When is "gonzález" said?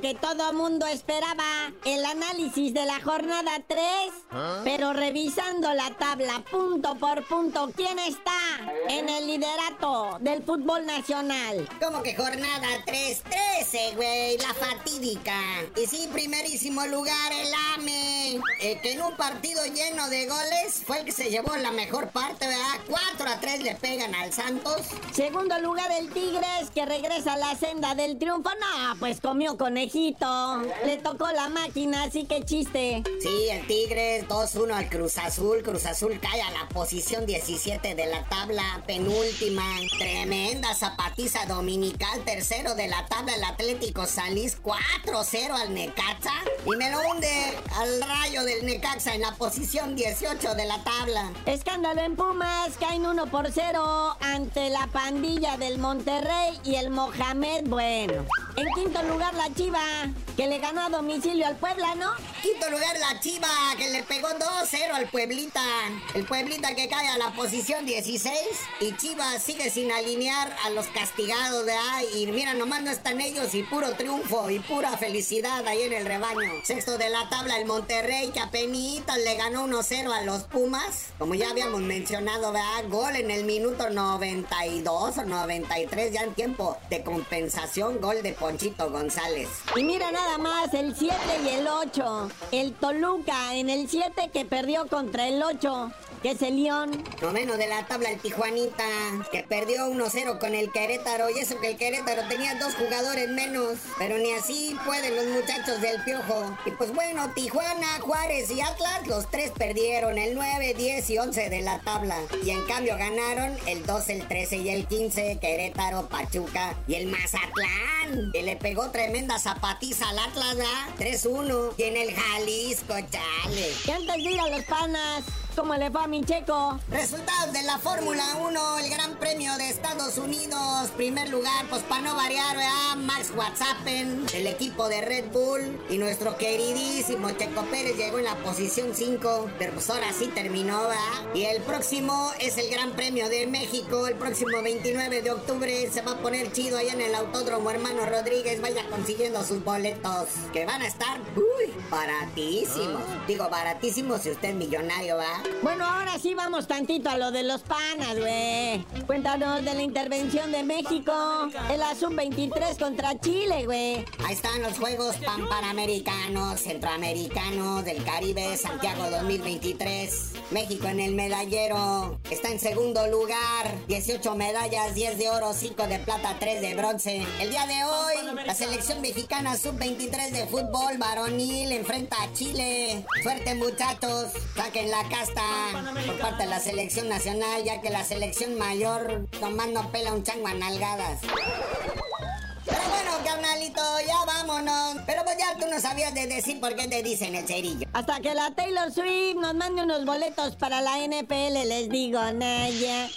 88.90-89.48